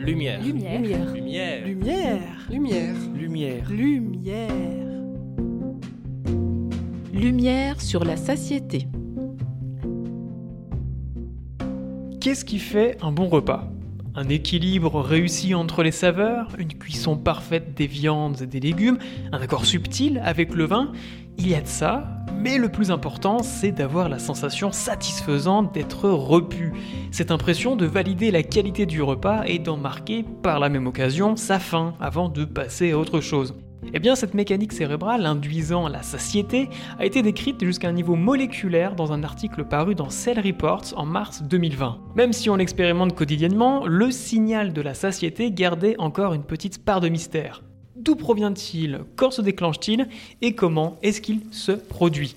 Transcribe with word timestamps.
Lumière. 0.00 0.42
Lumière. 0.42 0.80
Lumière. 0.80 1.66
Lumière. 1.66 1.66
Lumière. 2.48 2.94
Lumière. 3.14 3.70
Lumière. 3.70 4.50
Lumière 7.12 7.80
sur 7.82 8.04
la 8.04 8.16
satiété. 8.16 8.86
Qu'est-ce 12.18 12.46
qui 12.46 12.58
fait 12.58 12.96
un 13.02 13.12
bon 13.12 13.28
repas? 13.28 13.70
Un 14.14 14.30
équilibre 14.30 15.00
réussi 15.02 15.54
entre 15.54 15.82
les 15.82 15.92
saveurs, 15.92 16.56
une 16.58 16.72
cuisson 16.72 17.18
parfaite 17.18 17.74
des 17.76 17.86
viandes 17.86 18.40
et 18.40 18.46
des 18.46 18.60
légumes, 18.60 18.98
un 19.32 19.40
accord 19.40 19.66
subtil 19.66 20.18
avec 20.24 20.54
le 20.54 20.64
vin? 20.64 20.92
Il 21.36 21.46
y 21.46 21.54
a 21.54 21.60
de 21.60 21.66
ça, 21.66 22.19
mais 22.40 22.56
le 22.56 22.70
plus 22.70 22.90
important, 22.90 23.42
c'est 23.42 23.70
d'avoir 23.70 24.08
la 24.08 24.18
sensation 24.18 24.72
satisfaisante 24.72 25.74
d'être 25.74 26.08
repu. 26.08 26.72
Cette 27.10 27.30
impression 27.30 27.76
de 27.76 27.84
valider 27.84 28.30
la 28.30 28.42
qualité 28.42 28.86
du 28.86 29.02
repas 29.02 29.42
et 29.46 29.58
d'en 29.58 29.76
marquer 29.76 30.24
par 30.42 30.58
la 30.58 30.70
même 30.70 30.86
occasion 30.86 31.36
sa 31.36 31.58
faim 31.58 31.94
avant 32.00 32.28
de 32.28 32.44
passer 32.44 32.92
à 32.92 32.98
autre 32.98 33.20
chose. 33.20 33.54
Eh 33.92 33.98
bien, 33.98 34.14
cette 34.14 34.34
mécanique 34.34 34.72
cérébrale 34.72 35.26
induisant 35.26 35.88
la 35.88 36.02
satiété 36.02 36.68
a 36.98 37.04
été 37.04 37.22
décrite 37.22 37.62
jusqu'à 37.64 37.88
un 37.88 37.92
niveau 37.92 38.14
moléculaire 38.14 38.94
dans 38.94 39.12
un 39.12 39.22
article 39.22 39.64
paru 39.64 39.94
dans 39.94 40.10
Cell 40.10 40.38
Reports 40.38 40.94
en 40.96 41.06
mars 41.06 41.42
2020. 41.42 41.98
Même 42.14 42.32
si 42.32 42.48
on 42.50 42.56
l'expérimente 42.56 43.14
quotidiennement, 43.14 43.86
le 43.86 44.10
signal 44.10 44.72
de 44.72 44.80
la 44.80 44.94
satiété 44.94 45.50
gardait 45.50 45.96
encore 45.98 46.34
une 46.34 46.44
petite 46.44 46.84
part 46.84 47.00
de 47.00 47.08
mystère. 47.08 47.62
D'où 48.00 48.16
provient-il? 48.16 49.00
Quand 49.14 49.30
se 49.30 49.42
déclenche-t-il? 49.42 50.08
Et 50.40 50.54
comment 50.54 50.96
est-ce 51.02 51.20
qu'il 51.20 51.40
se 51.50 51.72
produit? 51.72 52.34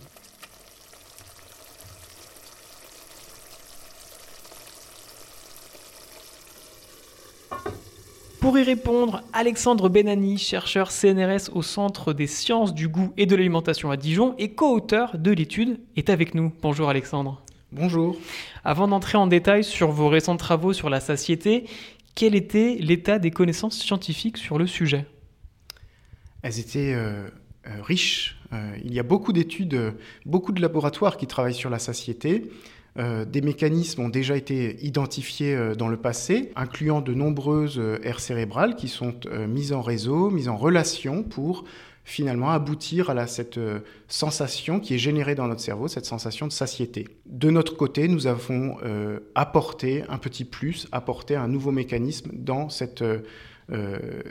Pour 8.42 8.60
y 8.60 8.64
répondre, 8.64 9.22
Alexandre 9.32 9.88
Benani, 9.88 10.38
chercheur 10.38 10.92
CNRS 10.92 11.50
au 11.54 11.62
Centre 11.62 12.12
des 12.12 12.28
sciences 12.28 12.74
du 12.74 12.90
goût 12.90 13.14
et 13.16 13.26
de 13.26 13.34
l'alimentation 13.34 13.90
à 13.90 13.96
Dijon 13.96 14.36
et 14.38 14.52
co-auteur 14.52 15.18
de 15.18 15.32
l'étude, 15.32 15.80
est 15.96 16.10
avec 16.10 16.36
nous. 16.36 16.52
Bonjour 16.62 16.90
Alexandre. 16.90 17.42
Bonjour. 17.72 18.18
Avant 18.66 18.90
d'entrer 18.90 19.18
en 19.18 19.28
détail 19.28 19.64
sur 19.64 19.92
vos 19.92 20.10
récents 20.10 20.36
travaux 20.36 20.74
sur 20.74 20.90
la 20.90 21.00
satiété, 21.00 21.64
quel 22.16 22.36
était 22.36 22.76
l'état 22.82 23.18
des 23.18 23.32
connaissances 23.32 23.78
scientifiques 23.78 24.38
sur 24.38 24.58
le 24.58 24.68
sujet? 24.68 25.06
Elles 26.44 26.60
étaient 26.60 26.94
euh, 26.94 27.28
euh, 27.68 27.82
riches. 27.82 28.38
Euh, 28.52 28.76
il 28.84 28.94
y 28.94 29.00
a 29.00 29.04
beaucoup 29.04 29.34
d'études, 29.34 29.94
beaucoup 30.26 30.52
de 30.52 30.62
laboratoires 30.62 31.18
qui 31.18 31.26
travaillent 31.26 31.54
sur 31.56 31.72
la 31.72 31.80
satiété. 31.80 32.52
Des 32.96 33.42
mécanismes 33.42 34.02
ont 34.02 34.10
déjà 34.10 34.38
été 34.38 34.78
identifiés 34.86 35.74
dans 35.76 35.88
le 35.88 35.98
passé, 35.98 36.52
incluant 36.56 37.02
de 37.02 37.16
nombreuses 37.16 37.82
aires 38.04 38.20
cérébrales 38.20 38.76
qui 38.76 38.88
sont 38.88 39.16
mises 39.50 39.74
en 39.74 39.82
réseau, 39.82 40.30
mises 40.30 40.48
en 40.48 40.58
relation 40.58 41.24
pour 41.24 41.64
finalement 42.04 42.52
aboutir 42.52 43.10
à 43.10 43.26
cette 43.26 43.60
sensation 44.08 44.80
qui 44.80 44.94
est 44.94 45.00
générée 45.00 45.34
dans 45.34 45.48
notre 45.48 45.62
cerveau, 45.62 45.88
cette 45.88 46.06
sensation 46.06 46.46
de 46.46 46.52
satiété. 46.52 47.08
De 47.26 47.50
notre 47.50 47.76
côté, 47.76 48.08
nous 48.08 48.28
avons 48.28 48.78
apporté 49.34 50.04
un 50.08 50.20
petit 50.20 50.46
plus, 50.46 50.88
apporté 50.92 51.36
un 51.36 51.48
nouveau 51.48 51.72
mécanisme 51.72 52.30
dans 52.32 52.70
cette 52.70 53.04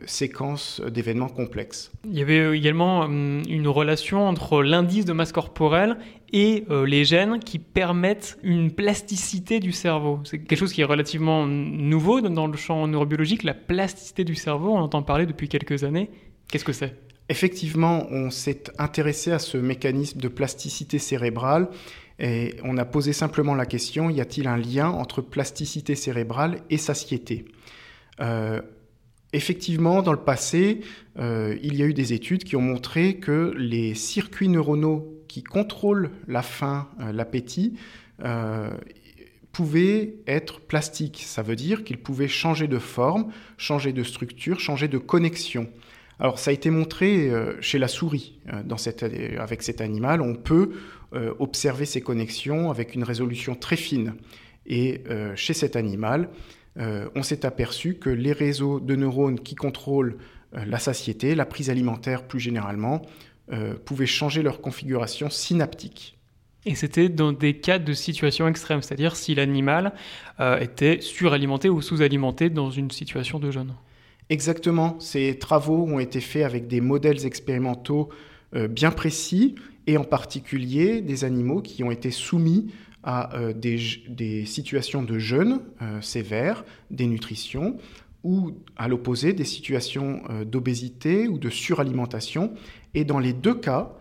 séquence 0.06 0.80
d'événements 0.90 1.28
complexes. 1.28 1.90
Il 2.08 2.18
y 2.18 2.22
avait 2.22 2.38
euh, 2.40 2.56
également 2.56 3.00
hum, 3.00 3.42
une 3.48 3.68
relation 3.68 4.26
entre 4.28 4.62
l'indice 4.62 5.04
de 5.04 5.12
masse 5.12 5.32
corporelle 5.32 5.96
et 6.32 6.64
euh, 6.70 6.86
les 6.86 7.04
gènes 7.04 7.38
qui 7.40 7.58
permettent 7.58 8.38
une 8.42 8.70
plasticité 8.72 9.60
du 9.60 9.72
cerveau. 9.72 10.20
C'est 10.24 10.38
quelque 10.38 10.58
chose 10.58 10.72
qui 10.72 10.80
est 10.80 10.84
relativement 10.84 11.46
nouveau 11.46 12.20
dans- 12.20 12.30
dans 12.30 12.46
le 12.46 12.56
champ 12.56 12.86
neurobiologique, 12.86 13.42
la 13.42 13.54
plasticité 13.54 14.24
du 14.24 14.34
cerveau, 14.34 14.70
on 14.72 14.78
entend 14.80 15.02
parler 15.02 15.26
depuis 15.26 15.48
quelques 15.48 15.84
années. 15.84 16.10
Qu'est-ce 16.48 16.64
que 16.64 16.72
c'est? 16.72 16.94
Effectivement, 17.28 18.06
on 18.10 18.30
s'est 18.30 18.64
intéressé 18.78 19.32
à 19.32 19.38
ce 19.38 19.56
mécanisme 19.56 20.20
de 20.20 20.28
plasticité 20.28 20.98
cérébrale 20.98 21.68
et 22.18 22.56
on 22.64 22.76
a 22.76 22.84
posé 22.84 23.12
simplement 23.12 23.54
la 23.54 23.64
question, 23.64 24.10
y 24.10 24.20
a-t-il 24.20 24.46
un 24.46 24.58
lien 24.58 24.88
entre 24.90 25.22
plasticité 25.22 25.94
cérébrale 25.94 26.58
et 26.68 26.76
satiété? 26.76 27.46
Euh, 28.20 28.60
Effectivement, 29.32 30.02
dans 30.02 30.12
le 30.12 30.18
passé, 30.18 30.80
euh, 31.18 31.56
il 31.62 31.76
y 31.76 31.82
a 31.82 31.86
eu 31.86 31.94
des 31.94 32.12
études 32.12 32.44
qui 32.44 32.54
ont 32.54 32.62
montré 32.62 33.16
que 33.16 33.54
les 33.56 33.94
circuits 33.94 34.48
neuronaux 34.48 35.22
qui 35.26 35.42
contrôlent 35.42 36.10
la 36.28 36.42
faim, 36.42 36.88
euh, 37.00 37.12
l'appétit, 37.12 37.78
euh, 38.22 38.70
pouvaient 39.50 40.16
être 40.26 40.60
plastiques. 40.60 41.22
Ça 41.24 41.40
veut 41.40 41.56
dire 41.56 41.82
qu'ils 41.82 41.98
pouvaient 41.98 42.28
changer 42.28 42.68
de 42.68 42.78
forme, 42.78 43.32
changer 43.56 43.94
de 43.94 44.02
structure, 44.02 44.60
changer 44.60 44.88
de 44.88 44.98
connexion. 44.98 45.70
Alors 46.18 46.38
ça 46.38 46.50
a 46.50 46.54
été 46.54 46.70
montré 46.70 47.30
chez 47.60 47.78
la 47.78 47.88
souris. 47.88 48.38
Avec 48.46 49.62
cet 49.62 49.80
animal, 49.80 50.22
on 50.22 50.36
peut 50.36 50.70
observer 51.38 51.84
ces 51.84 52.00
connexions 52.00 52.70
avec 52.70 52.94
une 52.94 53.02
résolution 53.02 53.54
très 53.54 53.76
fine. 53.76 54.14
Et 54.66 55.02
chez 55.34 55.52
cet 55.52 55.74
animal, 55.74 56.30
euh, 56.78 57.08
on 57.14 57.22
s'est 57.22 57.44
aperçu 57.44 57.94
que 57.94 58.10
les 58.10 58.32
réseaux 58.32 58.80
de 58.80 58.96
neurones 58.96 59.40
qui 59.40 59.54
contrôlent 59.54 60.16
euh, 60.54 60.64
la 60.64 60.78
satiété, 60.78 61.34
la 61.34 61.44
prise 61.44 61.70
alimentaire 61.70 62.26
plus 62.26 62.40
généralement, 62.40 63.02
euh, 63.52 63.74
pouvaient 63.74 64.06
changer 64.06 64.42
leur 64.42 64.60
configuration 64.60 65.28
synaptique. 65.28 66.18
Et 66.64 66.74
c'était 66.74 67.08
dans 67.08 67.32
des 67.32 67.58
cas 67.58 67.78
de 67.78 67.92
situation 67.92 68.46
extrême, 68.46 68.82
c'est-à-dire 68.82 69.16
si 69.16 69.34
l'animal 69.34 69.92
était 70.60 71.00
suralimenté 71.00 71.68
ou 71.68 71.82
sous-alimenté 71.82 72.50
dans 72.50 72.70
une 72.70 72.92
situation 72.92 73.40
de 73.40 73.50
jeûne. 73.50 73.74
Exactement, 74.30 74.96
ces 75.00 75.36
travaux 75.40 75.84
ont 75.88 75.98
été 75.98 76.20
faits 76.20 76.44
avec 76.44 76.68
des 76.68 76.80
modèles 76.80 77.26
expérimentaux 77.26 78.10
bien 78.52 78.92
précis 78.92 79.56
et 79.88 79.96
en 79.96 80.04
particulier 80.04 81.00
des 81.00 81.24
animaux 81.24 81.62
qui 81.62 81.82
ont 81.82 81.90
été 81.90 82.12
soumis 82.12 82.68
à 83.02 83.36
euh, 83.36 83.52
des, 83.52 84.44
situations 84.46 85.02
de 85.02 85.18
jeûne 85.18 85.60
euh, 85.80 86.00
sévères, 86.00 86.64
dénutrition, 86.90 87.76
ou 88.24 88.52
à 88.76 88.86
l'opposé 88.88 89.32
des 89.32 89.44
situations 89.44 90.22
euh, 90.30 90.44
d'obésité 90.44 91.26
ou 91.28 91.38
de 91.38 91.50
suralimentation. 91.50 92.54
Et 92.94 93.04
dans 93.04 93.18
les 93.18 93.32
deux 93.32 93.54
cas, 93.54 93.92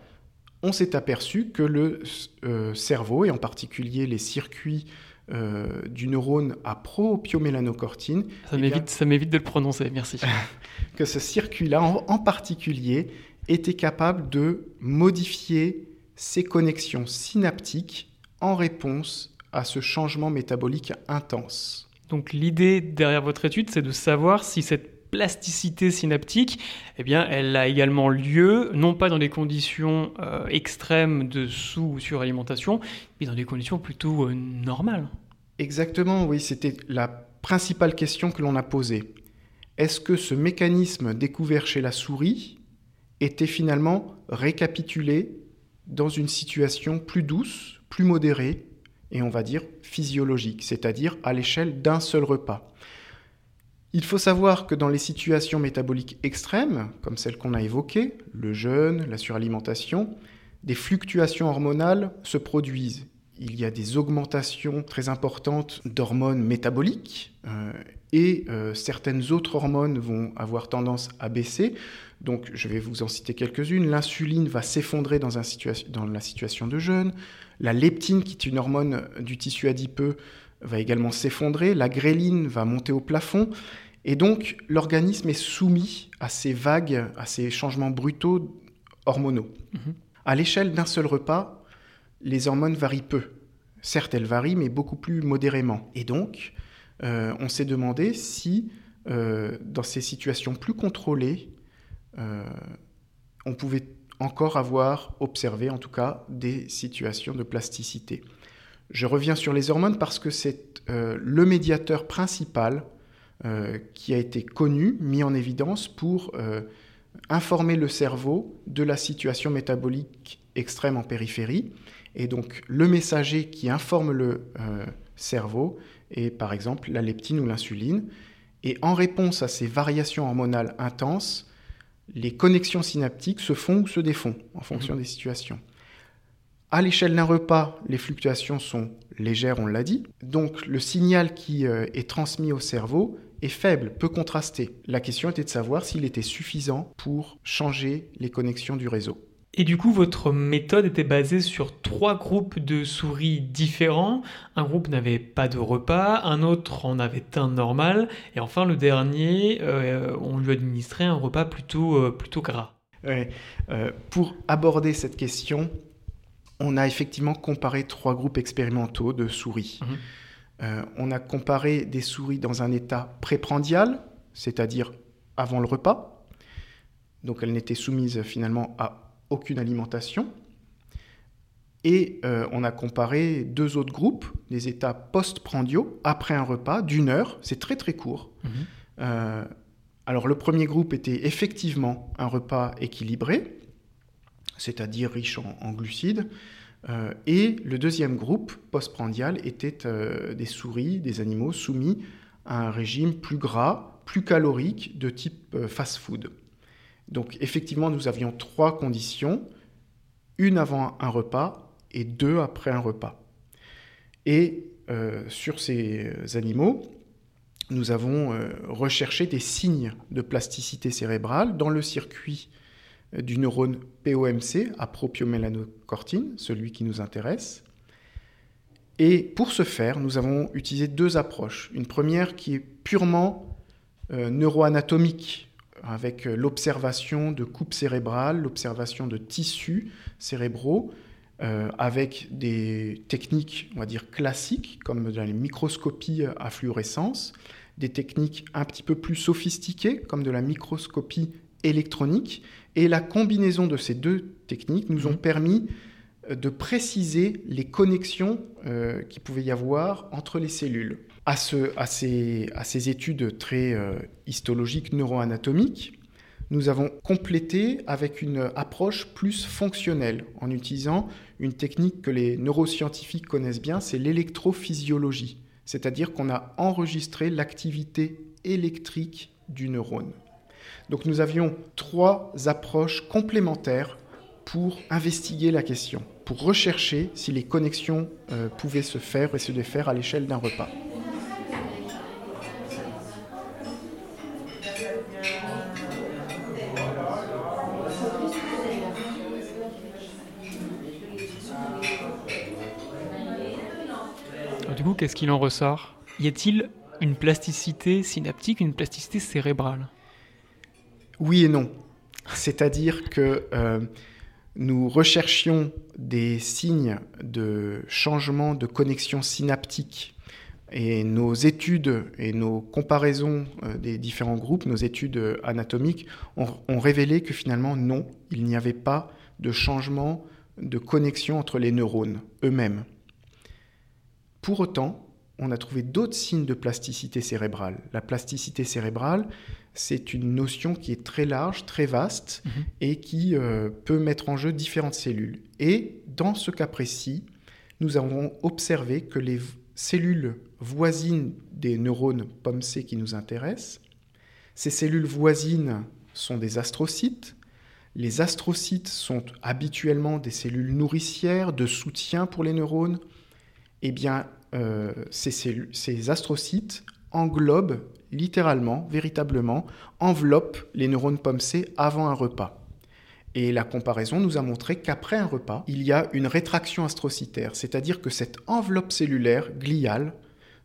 on 0.62 0.70
s'est 0.70 0.94
aperçu 0.94 1.48
que 1.50 1.62
le 1.64 2.02
euh, 2.44 2.72
cerveau, 2.74 3.24
et 3.24 3.30
en 3.30 3.38
particulier 3.38 4.06
les 4.06 4.18
circuits 4.18 4.86
euh, 5.32 5.82
du 5.88 6.06
neurone 6.08 6.56
à 6.64 6.76
propiomélanocortine, 6.76 8.24
Ça 8.50 8.56
Eh 8.56 8.70
bien- 8.70 8.82
ça 8.86 9.04
m'évite 9.04 9.30
de 9.30 9.38
le 9.38 9.42
prononcer, 9.42 9.90
merci. 9.90 10.20
que 10.96 11.04
ce 11.04 11.18
circuit-là, 11.18 11.82
en, 11.82 12.04
en 12.06 12.18
particulier, 12.18 13.08
était 13.48 13.74
capable 13.74 14.28
de 14.28 14.66
modifier 14.80 15.88
ses 16.14 16.44
connexions 16.44 17.06
synaptiques 17.06 18.11
en 18.42 18.54
réponse 18.54 19.34
à 19.52 19.64
ce 19.64 19.80
changement 19.80 20.30
métabolique 20.30 20.92
intense. 21.08 21.88
Donc 22.08 22.32
l'idée 22.32 22.80
derrière 22.80 23.22
votre 23.22 23.44
étude, 23.46 23.70
c'est 23.70 23.82
de 23.82 23.90
savoir 23.90 24.44
si 24.44 24.62
cette 24.62 25.10
plasticité 25.10 25.90
synaptique, 25.90 26.58
eh 26.96 27.04
bien, 27.04 27.26
elle 27.28 27.54
a 27.54 27.68
également 27.68 28.08
lieu, 28.08 28.70
non 28.72 28.94
pas 28.94 29.10
dans 29.10 29.18
des 29.18 29.28
conditions 29.28 30.12
euh, 30.18 30.46
extrêmes 30.46 31.28
de 31.28 31.46
sous 31.46 31.82
ou 31.82 32.00
suralimentation, 32.00 32.80
mais 33.20 33.26
dans 33.26 33.34
des 33.34 33.44
conditions 33.44 33.78
plutôt 33.78 34.24
euh, 34.24 34.34
normales. 34.34 35.08
Exactement, 35.58 36.24
oui, 36.24 36.40
c'était 36.40 36.74
la 36.88 37.08
principale 37.42 37.94
question 37.94 38.30
que 38.30 38.40
l'on 38.40 38.56
a 38.56 38.62
posée. 38.62 39.14
Est-ce 39.76 40.00
que 40.00 40.16
ce 40.16 40.34
mécanisme 40.34 41.12
découvert 41.12 41.66
chez 41.66 41.82
la 41.82 41.92
souris 41.92 42.58
était 43.20 43.46
finalement 43.46 44.16
récapitulé 44.30 45.36
dans 45.86 46.08
une 46.08 46.28
situation 46.28 46.98
plus 46.98 47.22
douce, 47.22 47.81
plus 47.92 48.04
modérée, 48.04 48.64
et 49.10 49.20
on 49.20 49.28
va 49.28 49.42
dire 49.42 49.62
physiologique, 49.82 50.62
c'est-à-dire 50.62 51.18
à, 51.24 51.34
l'échelle 51.34 51.82
d'un 51.82 52.00
seul 52.00 52.24
repas. 52.24 52.72
Il 53.92 54.02
faut 54.02 54.16
savoir 54.16 54.66
que 54.66 54.74
dans 54.74 54.88
les 54.88 54.96
situations 54.96 55.58
métaboliques 55.58 56.16
extrêmes, 56.22 56.88
comme 57.02 57.18
celles 57.18 57.36
qu'on 57.36 57.52
a 57.52 57.60
évoquées, 57.60 58.16
le 58.32 58.54
jeûne, 58.54 59.04
la 59.10 59.18
suralimentation, 59.18 60.16
des 60.64 60.74
fluctuations 60.74 61.50
hormonales 61.50 62.12
se 62.22 62.38
produisent. 62.38 63.04
Il 63.38 63.56
y 63.60 63.66
a 63.66 63.70
des 63.70 63.98
augmentations 63.98 64.82
très 64.82 65.10
importantes 65.10 65.82
d'hormones 65.84 66.42
métaboliques 66.42 67.34
euh, 67.46 67.74
et 68.12 68.44
euh, 68.48 68.74
certaines 68.74 69.32
autres 69.32 69.54
hormones 69.54 69.98
vont 69.98 70.32
avoir 70.36 70.68
tendance 70.68 71.08
à 71.18 71.28
baisser. 71.28 71.74
Donc 72.20 72.50
je 72.54 72.68
vais 72.68 72.78
vous 72.78 73.02
en 73.02 73.08
citer 73.08 73.34
quelques-unes. 73.34 73.88
L'insuline 73.88 74.48
va 74.48 74.62
s'effondrer 74.62 75.18
dans, 75.18 75.38
un 75.38 75.42
situa- 75.42 75.88
dans 75.90 76.04
la 76.04 76.20
situation 76.20 76.66
de 76.66 76.78
jeûne. 76.78 77.12
La 77.58 77.72
leptine, 77.72 78.22
qui 78.22 78.32
est 78.32 78.46
une 78.46 78.58
hormone 78.58 79.08
du 79.20 79.36
tissu 79.38 79.68
adipeux, 79.68 80.16
va 80.60 80.78
également 80.78 81.10
s'effondrer. 81.10 81.74
La 81.74 81.88
gréline 81.88 82.46
va 82.46 82.64
monter 82.64 82.92
au 82.92 83.00
plafond. 83.00 83.48
Et 84.04 84.14
donc 84.16 84.56
l'organisme 84.68 85.28
est 85.28 85.32
soumis 85.32 86.10
à 86.20 86.28
ces 86.28 86.52
vagues, 86.52 87.06
à 87.16 87.26
ces 87.26 87.50
changements 87.50 87.90
brutaux 87.90 88.60
hormonaux. 89.06 89.48
Mhm. 89.72 89.94
À 90.24 90.34
l'échelle 90.34 90.72
d'un 90.72 90.86
seul 90.86 91.06
repas, 91.06 91.64
les 92.20 92.46
hormones 92.46 92.74
varient 92.74 93.02
peu. 93.02 93.22
Certes, 93.80 94.14
elles 94.14 94.26
varient, 94.26 94.54
mais 94.54 94.68
beaucoup 94.68 94.94
plus 94.94 95.22
modérément. 95.22 95.90
Et 95.96 96.04
donc, 96.04 96.52
euh, 97.04 97.34
on 97.40 97.48
s'est 97.48 97.64
demandé 97.64 98.14
si 98.14 98.70
euh, 99.08 99.58
dans 99.64 99.82
ces 99.82 100.00
situations 100.00 100.54
plus 100.54 100.74
contrôlées, 100.74 101.48
euh, 102.18 102.44
on 103.44 103.54
pouvait 103.54 103.88
encore 104.20 104.56
avoir 104.56 105.16
observé, 105.18 105.68
en 105.70 105.78
tout 105.78 105.90
cas, 105.90 106.24
des 106.28 106.68
situations 106.68 107.34
de 107.34 107.42
plasticité. 107.42 108.22
Je 108.90 109.06
reviens 109.06 109.34
sur 109.34 109.52
les 109.52 109.70
hormones 109.70 109.98
parce 109.98 110.18
que 110.18 110.30
c'est 110.30 110.82
le 110.88 111.46
médiateur 111.46 112.08
principal 112.08 112.82
qui 113.94 114.14
a 114.14 114.18
été 114.18 114.42
connu, 114.42 114.96
mis 115.00 115.22
en 115.22 115.32
évidence 115.32 115.86
pour 115.88 116.32
informer 117.28 117.76
le 117.76 117.88
cerveau 117.88 118.60
de 118.66 118.82
la 118.82 118.96
situation 118.96 119.50
métabolique 119.50 120.42
extrême 120.56 120.96
en 120.96 121.04
périphérie. 121.04 121.72
Et 122.14 122.26
donc 122.26 122.62
le 122.66 122.86
messager 122.86 123.48
qui 123.48 123.70
informe 123.70 124.10
le 124.10 124.42
cerveau 125.16 125.78
est 126.12 126.30
par 126.30 126.52
exemple 126.52 126.90
la 126.92 127.02
leptine 127.02 127.40
ou 127.40 127.46
l'insuline. 127.46 128.04
Et 128.64 128.78
en 128.82 128.94
réponse 128.94 129.42
à 129.42 129.48
ces 129.48 129.66
variations 129.66 130.26
hormonales 130.26 130.74
intenses, 130.78 131.50
les 132.14 132.34
connexions 132.36 132.82
synaptiques 132.82 133.40
se 133.40 133.54
font 133.54 133.82
ou 133.82 133.86
se 133.86 134.00
défont 134.00 134.36
en 134.54 134.60
fonction 134.60 134.94
mhm. 134.94 135.00
des 135.00 135.06
situations. 135.06 135.58
À 136.70 136.80
l'échelle 136.80 137.14
d'un 137.14 137.24
repas, 137.24 137.78
les 137.86 137.98
fluctuations 137.98 138.58
sont 138.58 138.90
légères, 139.18 139.58
on 139.58 139.66
l'a 139.66 139.82
dit. 139.82 140.04
Donc 140.22 140.66
le 140.66 140.80
signal 140.80 141.34
qui 141.34 141.66
euh, 141.66 141.86
est 141.92 142.08
transmis 142.08 142.52
au 142.52 142.60
cerveau 142.60 143.18
est 143.42 143.48
faible, 143.48 143.92
peu 143.98 144.08
contrasté. 144.08 144.70
La 144.86 145.00
question 145.00 145.28
était 145.28 145.44
de 145.44 145.50
savoir 145.50 145.84
s'il 145.84 146.04
était 146.04 146.22
suffisant 146.22 146.92
pour 146.96 147.38
changer 147.42 148.10
les 148.18 148.30
connexions 148.30 148.76
du 148.76 148.88
réseau. 148.88 149.18
Et 149.54 149.64
du 149.64 149.76
coup, 149.76 149.92
votre 149.92 150.32
méthode 150.32 150.86
était 150.86 151.04
basée 151.04 151.40
sur 151.40 151.82
trois 151.82 152.16
groupes 152.16 152.58
de 152.58 152.84
souris 152.84 153.40
différents. 153.40 154.22
Un 154.56 154.64
groupe 154.64 154.88
n'avait 154.88 155.18
pas 155.18 155.46
de 155.46 155.58
repas, 155.58 156.22
un 156.24 156.42
autre 156.42 156.86
en 156.86 156.98
avait 156.98 157.24
un 157.36 157.48
normal, 157.48 158.08
et 158.34 158.40
enfin 158.40 158.64
le 158.64 158.76
dernier, 158.76 159.58
euh, 159.60 160.16
on 160.22 160.38
lui 160.38 160.52
administrait 160.52 161.04
un 161.04 161.14
repas 161.14 161.44
plutôt, 161.44 161.96
euh, 161.96 162.10
plutôt 162.10 162.40
gras. 162.40 162.72
Euh, 163.04 163.90
pour 164.08 164.34
aborder 164.48 164.94
cette 164.94 165.16
question, 165.16 165.70
on 166.58 166.78
a 166.78 166.86
effectivement 166.86 167.34
comparé 167.34 167.84
trois 167.84 168.14
groupes 168.14 168.38
expérimentaux 168.38 169.12
de 169.12 169.28
souris. 169.28 169.80
Mhm. 169.82 169.96
on 170.96 171.10
a 171.10 171.18
comparé 171.18 171.84
des 171.84 172.00
souris 172.00 172.38
dans 172.38 172.62
un 172.62 172.70
état 172.70 173.18
préprandial, 173.20 174.00
c'est-à-dire 174.32 174.92
avant 175.36 175.58
le 175.58 175.66
repas. 175.66 176.24
Donc 177.24 177.38
elles 177.42 177.52
n'étaient 177.52 177.74
soumises 177.74 178.22
finalement 178.22 178.76
à 178.78 179.11
aucune 179.32 179.58
alimentation. 179.58 180.28
Et 181.84 182.20
euh, 182.24 182.46
on 182.52 182.62
a 182.62 182.70
comparé 182.70 183.42
deux 183.42 183.76
autres 183.76 183.92
groupes, 183.92 184.26
des 184.50 184.68
états 184.68 184.94
post-prandiaux, 184.94 186.00
après 186.04 186.34
un 186.34 186.44
repas 186.44 186.82
d'une 186.82 187.08
heure, 187.08 187.38
c'est 187.42 187.58
très 187.58 187.76
très 187.76 187.94
court. 187.94 188.30
Mhm. 188.44 188.50
Euh, 189.00 189.44
alors 190.06 190.28
le 190.28 190.36
premier 190.36 190.66
groupe 190.66 190.92
était 190.92 191.26
effectivement 191.26 192.12
un 192.18 192.26
repas 192.26 192.72
équilibré, 192.80 193.58
c'est-à-dire 194.58 195.10
riche 195.10 195.38
en, 195.38 195.72
glucides, 195.72 196.28
euh, 196.88 197.12
et 197.26 197.56
le 197.64 197.78
deuxième 197.78 198.16
groupe, 198.16 198.52
post-prandial, 198.70 199.44
était 199.44 199.76
des 200.36 200.46
souris, 200.46 201.00
des 201.00 201.20
animaux 201.20 201.52
soumis 201.52 202.04
à 202.44 202.66
un 202.66 202.70
régime 202.70 203.14
plus 203.14 203.38
gras, 203.38 204.02
plus 204.04 204.22
calorique, 204.22 204.98
de 204.98 205.10
type 205.10 205.56
fast-food. 205.66 206.30
Donc 207.12 207.36
effectivement, 207.40 207.90
nous 207.90 208.08
avions 208.08 208.32
trois 208.32 208.78
conditions, 208.78 209.46
une 210.38 210.56
avant 210.56 210.96
un 210.98 211.08
repas 211.08 211.76
et 211.92 212.04
deux 212.04 212.38
après 212.40 212.70
un 212.70 212.78
repas. 212.78 213.22
Et 214.24 214.70
euh, 214.88 215.22
sur 215.28 215.60
ces 215.60 216.10
animaux, 216.34 216.82
nous 217.70 217.90
avons 217.90 218.32
euh, 218.32 218.48
recherché 218.66 219.26
des 219.26 219.40
signes 219.40 219.92
de 220.10 220.22
plasticité 220.22 220.90
cérébrale 220.90 221.58
dans 221.58 221.68
le 221.68 221.82
circuit 221.82 222.48
euh, 223.14 223.20
du 223.20 223.38
neurone 223.38 223.78
POMC, 224.04 224.72
apropiomélanocortine, 224.78 226.32
celui 226.38 226.72
qui 226.72 226.82
nous 226.82 227.02
intéresse. 227.02 227.62
Et 228.98 229.22
pour 229.22 229.52
ce 229.52 229.64
faire, 229.64 230.00
nous 230.00 230.16
avons 230.16 230.48
utilisé 230.54 230.88
deux 230.88 231.18
approches. 231.18 231.70
Une 231.74 231.86
première 231.86 232.36
qui 232.36 232.54
est 232.54 232.60
purement 232.60 233.48
neuroanatomique, 234.10 235.48
avec 235.82 236.26
euh, 236.26 236.36
l'observation 236.36 237.32
de 237.32 237.44
coupes 237.44 237.74
cérébrales, 237.74 238.40
l'observation 238.40 239.06
de 239.06 239.16
tissus 239.18 239.90
cérébraux, 240.18 240.92
euh, 241.42 241.70
avec 241.78 242.28
des 242.30 243.02
techniques, 243.08 243.70
on 243.74 243.80
va 243.80 243.86
dire, 243.86 244.10
classiques, 244.10 244.78
comme 244.84 245.10
dans 245.10 245.24
les 245.24 245.32
microscopies 245.32 246.22
à 246.38 246.50
fluorescence, 246.50 247.32
des 247.78 247.88
techniques 247.88 248.44
un 248.54 248.64
petit 248.64 248.82
peu 248.82 248.94
plus 248.94 249.16
sophistiquées, 249.16 250.00
comme 250.00 250.22
de 250.22 250.30
la 250.30 250.42
microscopie 250.42 251.30
électronique. 251.64 252.42
Et 252.76 252.88
la 252.88 253.00
combinaison 253.00 253.66
de 253.66 253.76
ces 253.76 253.94
deux 253.94 254.34
techniques 254.46 254.88
nous 254.88 255.06
ont 255.06 255.12
mmh. 255.12 255.18
permis 255.18 255.66
euh, 255.68 255.72
de 256.30 256.48
préciser 256.48 257.42
les 257.46 257.64
connexions 257.64 258.38
qui 259.08 259.18
pouvait 259.20 259.42
y 259.42 259.50
avoir 259.50 260.08
entre 260.12 260.38
les 260.38 260.48
cellules 260.48 260.98
à, 261.26 261.36
ces, 261.36 262.88
études 262.88 263.38
très 263.38 263.72
euh, 263.74 263.94
histologiques 264.26 264.92
neuroanatomiques, 264.92 265.98
nous 266.50 266.68
avons 266.68 266.90
complété 267.02 267.80
avec 267.86 268.20
une 268.20 268.50
approche 268.56 269.06
plus 269.14 269.46
fonctionnelle 269.46 270.24
en 270.40 270.50
utilisant 270.50 271.08
une 271.38 271.54
technique 271.54 272.02
que 272.02 272.10
les 272.10 272.36
neuroscientifiques 272.36 273.26
connaissent 273.26 273.62
bien, 273.62 273.80
c'est 273.80 273.98
l'électrophysiologie. 273.98 275.38
C'est-à-dire 275.64 276.12
qu'on 276.12 276.28
a 276.28 276.54
enregistré 276.58 277.30
l'activité 277.30 278.20
électrique 278.44 279.32
du 279.48 279.68
neurone. 279.68 280.12
Donc 280.90 281.06
nous 281.06 281.20
avions 281.20 281.56
trois 281.76 282.34
approches 282.46 283.08
complémentaires 283.08 283.96
pour 284.44 284.78
investiguer 284.90 285.50
la 285.50 285.62
question, 285.62 286.02
pour 286.24 286.42
rechercher 286.42 287.10
si 287.14 287.32
les 287.32 287.42
connexions 287.42 288.08
euh, 288.30 288.48
pouvaient 288.48 288.82
se 288.82 288.98
faire 288.98 289.34
et 289.34 289.38
se 289.38 289.52
défaire 289.52 289.88
à 289.88 289.94
l'échelle 289.94 290.26
d'un 290.26 290.36
repas. 290.36 290.68
Du 304.76 304.82
coup, 304.84 304.94
qu'est-ce 304.94 305.14
qu'il 305.14 305.30
en 305.30 305.38
ressort? 305.38 305.94
Y 306.18 306.28
a-t-il 306.28 306.70
une 307.00 307.14
plasticité 307.14 308.02
synaptique, 308.02 308.60
une 308.60 308.74
plasticité 308.74 309.20
cérébrale? 309.20 309.86
Oui 311.20 311.44
et 311.44 311.48
non. 311.48 311.70
C'est-à-dire 312.34 313.08
que 313.10 313.44
euh, 313.52 313.80
nous 314.54 314.88
recherchions 314.88 315.72
des 315.96 316.38
signes 316.38 316.98
de 317.22 317.82
changement 317.88 318.54
de 318.54 318.66
connexion 318.66 319.22
synaptique 319.22 320.14
et 320.70 321.04
nos 321.04 321.34
études 321.34 322.04
et 322.18 322.32
nos 322.32 322.60
comparaisons 322.60 323.46
euh, 323.62 323.76
des 323.76 323.98
différents 323.98 324.36
groupes, 324.36 324.66
nos 324.66 324.76
études 324.76 325.38
anatomiques, 325.44 326.06
ont, 326.36 326.78
révélé 326.78 327.22
que 327.22 327.34
finalement, 327.34 327.76
non, 327.76 328.06
il 328.30 328.44
n'y 328.44 328.56
avait 328.56 328.72
pas 328.72 329.12
de 329.38 329.52
changement 329.52 330.24
de 330.58 330.78
connexion 330.78 331.38
entre 331.38 331.58
les 331.58 331.72
neurones 331.72 332.20
eux-mêmes. 332.42 332.84
Pour 334.40 334.60
autant, 334.60 335.06
on 335.38 335.50
a 335.50 335.56
trouvé 335.56 335.82
d'autres 335.82 336.16
signes 336.16 336.46
de 336.46 336.54
plasticité 336.54 337.20
cérébrale. 337.20 337.78
La 337.92 338.00
plasticité 338.00 338.64
cérébrale, 338.64 339.26
c'est 339.74 340.12
une 340.12 340.34
notion 340.34 340.74
qui 340.74 340.92
est 340.92 341.02
très 341.02 341.24
large, 341.24 341.64
très 341.66 341.86
vaste, 341.86 342.42
mhm. 342.44 342.64
et 342.80 342.96
qui 342.96 343.34
euh, 343.34 343.70
peut 343.70 343.98
mettre 343.98 344.28
en 344.28 344.36
jeu 344.36 344.52
différentes 344.52 344.94
cellules. 344.94 345.40
Et 345.58 346.02
dans 346.06 346.34
ce 346.34 346.50
cas 346.50 346.66
précis, 346.66 347.24
nous 347.80 347.96
avons 347.96 348.32
observé 348.42 349.02
que 349.02 349.18
les 349.18 349.40
cellules 349.74 350.36
voisines 350.60 351.32
des 351.52 351.78
neurones 351.78 352.26
POMC 352.42 352.84
qui 352.86 352.96
nous 352.96 353.14
intéressent. 353.14 353.80
Ces 354.54 354.70
cellules 354.70 355.06
voisines 355.06 355.84
sont 356.14 356.36
des 356.36 356.58
astrocytes. 356.58 357.34
Les 357.96 358.20
astrocytes 358.20 358.88
sont 358.88 359.24
habituellement 359.42 360.18
des 360.18 360.30
cellules 360.30 360.74
nourricières 360.74 361.52
de 361.52 361.66
soutien 361.66 362.26
pour 362.26 362.44
les 362.44 362.52
neurones. 362.52 363.00
Eh 363.80 363.92
bien, 363.92 364.28
euh, 364.54 364.92
ces, 365.10 365.30
ces 365.72 366.10
astrocytes 366.10 366.84
englobent 367.10 367.80
littéralement, 368.12 368.86
véritablement, 368.90 369.66
enveloppent 369.98 370.58
les 370.74 370.88
neurones 370.88 371.18
POMC 371.18 371.66
avant 371.76 372.08
un 372.08 372.14
repas. 372.14 372.58
Et 373.34 373.50
la 373.50 373.64
comparaison 373.64 374.20
nous 374.20 374.36
a 374.36 374.42
montré 374.42 374.76
qu'après 374.76 375.16
un 375.16 375.26
repas, 375.26 375.64
il 375.66 375.82
y 375.82 375.92
a 375.92 376.08
une 376.12 376.26
rétraction 376.26 376.84
astrocytaire, 376.84 377.56
c'est-à-dire 377.56 378.00
que 378.00 378.10
cette 378.10 378.36
enveloppe 378.46 378.92
cellulaire 378.92 379.50
gliale 379.58 380.12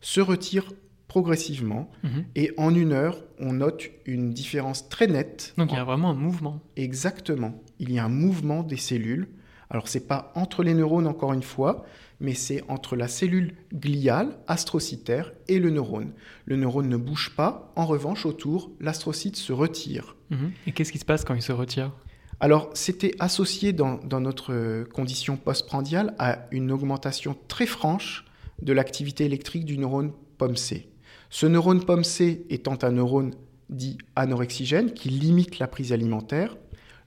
se 0.01 0.19
retire 0.19 0.73
progressivement 1.07 1.89
mhm. 2.03 2.25
et 2.35 2.51
en 2.57 2.75
une 2.75 2.91
heure, 2.91 3.23
on 3.39 3.53
note 3.53 3.83
une 4.05 4.33
différence 4.33 4.89
très 4.89 5.07
nette. 5.07 5.53
Donc 5.57 5.71
il 5.71 5.75
y 5.75 5.79
a 5.79 5.85
vraiment 5.85 6.09
un 6.09 6.15
mouvement. 6.15 6.61
Exactement. 6.75 7.63
Il 7.79 7.91
y 7.93 7.99
a 7.99 8.03
un 8.03 8.09
mouvement 8.09 8.63
des 8.63 8.75
cellules 8.77 9.29
Alors 9.69 9.87
c'est 9.87 10.07
pas 10.07 10.31
entre 10.35 10.63
les 10.63 10.73
neurones 10.73 11.07
encore 11.07 11.33
une 11.33 11.43
fois, 11.43 11.85
mais 12.19 12.33
c'est 12.33 12.63
entre 12.67 12.95
la 12.95 13.07
cellule 13.07 13.53
gliale 13.73 14.37
astrocytaire 14.47 15.31
et 15.47 15.59
le 15.59 15.69
neurone. 15.69 16.11
Le 16.45 16.55
neurone 16.55 16.89
ne 16.89 16.97
bouge 16.97 17.33
pas, 17.35 17.71
en 17.75 17.85
revanche 17.85 18.25
autour, 18.25 18.71
l'astrocyte 18.79 19.35
se 19.35 19.53
retire. 19.53 20.15
Mhm. 20.29 20.51
Et 20.65 20.71
qu'est-ce 20.71 20.91
qui 20.91 20.99
se 20.99 21.05
passe 21.05 21.23
quand 21.23 21.35
il 21.35 21.41
se 21.41 21.51
retire? 21.51 21.91
Alors, 22.39 22.69
c'était 22.73 23.15
associé 23.19 23.73
dans, 23.73 23.99
notre 24.19 24.83
condition 24.93 25.37
postprandiale 25.37 26.13
à 26.19 26.45
une 26.51 26.71
augmentation 26.71 27.35
très 27.47 27.65
franche 27.65 28.25
de 28.61 28.73
l'activité 28.73 29.25
électrique 29.25 29.65
du 29.65 29.77
neurone 29.77 30.11
POMC. 30.37 30.87
Ce 31.29 31.45
neurone 31.45 31.83
POMC 31.83 32.45
étant 32.49 32.77
un 32.83 32.91
neurone 32.91 33.33
dit 33.69 33.97
anorexigène 34.15 34.93
qui 34.93 35.09
limite 35.09 35.59
la 35.59 35.67
prise 35.67 35.91
alimentaire, 35.91 36.55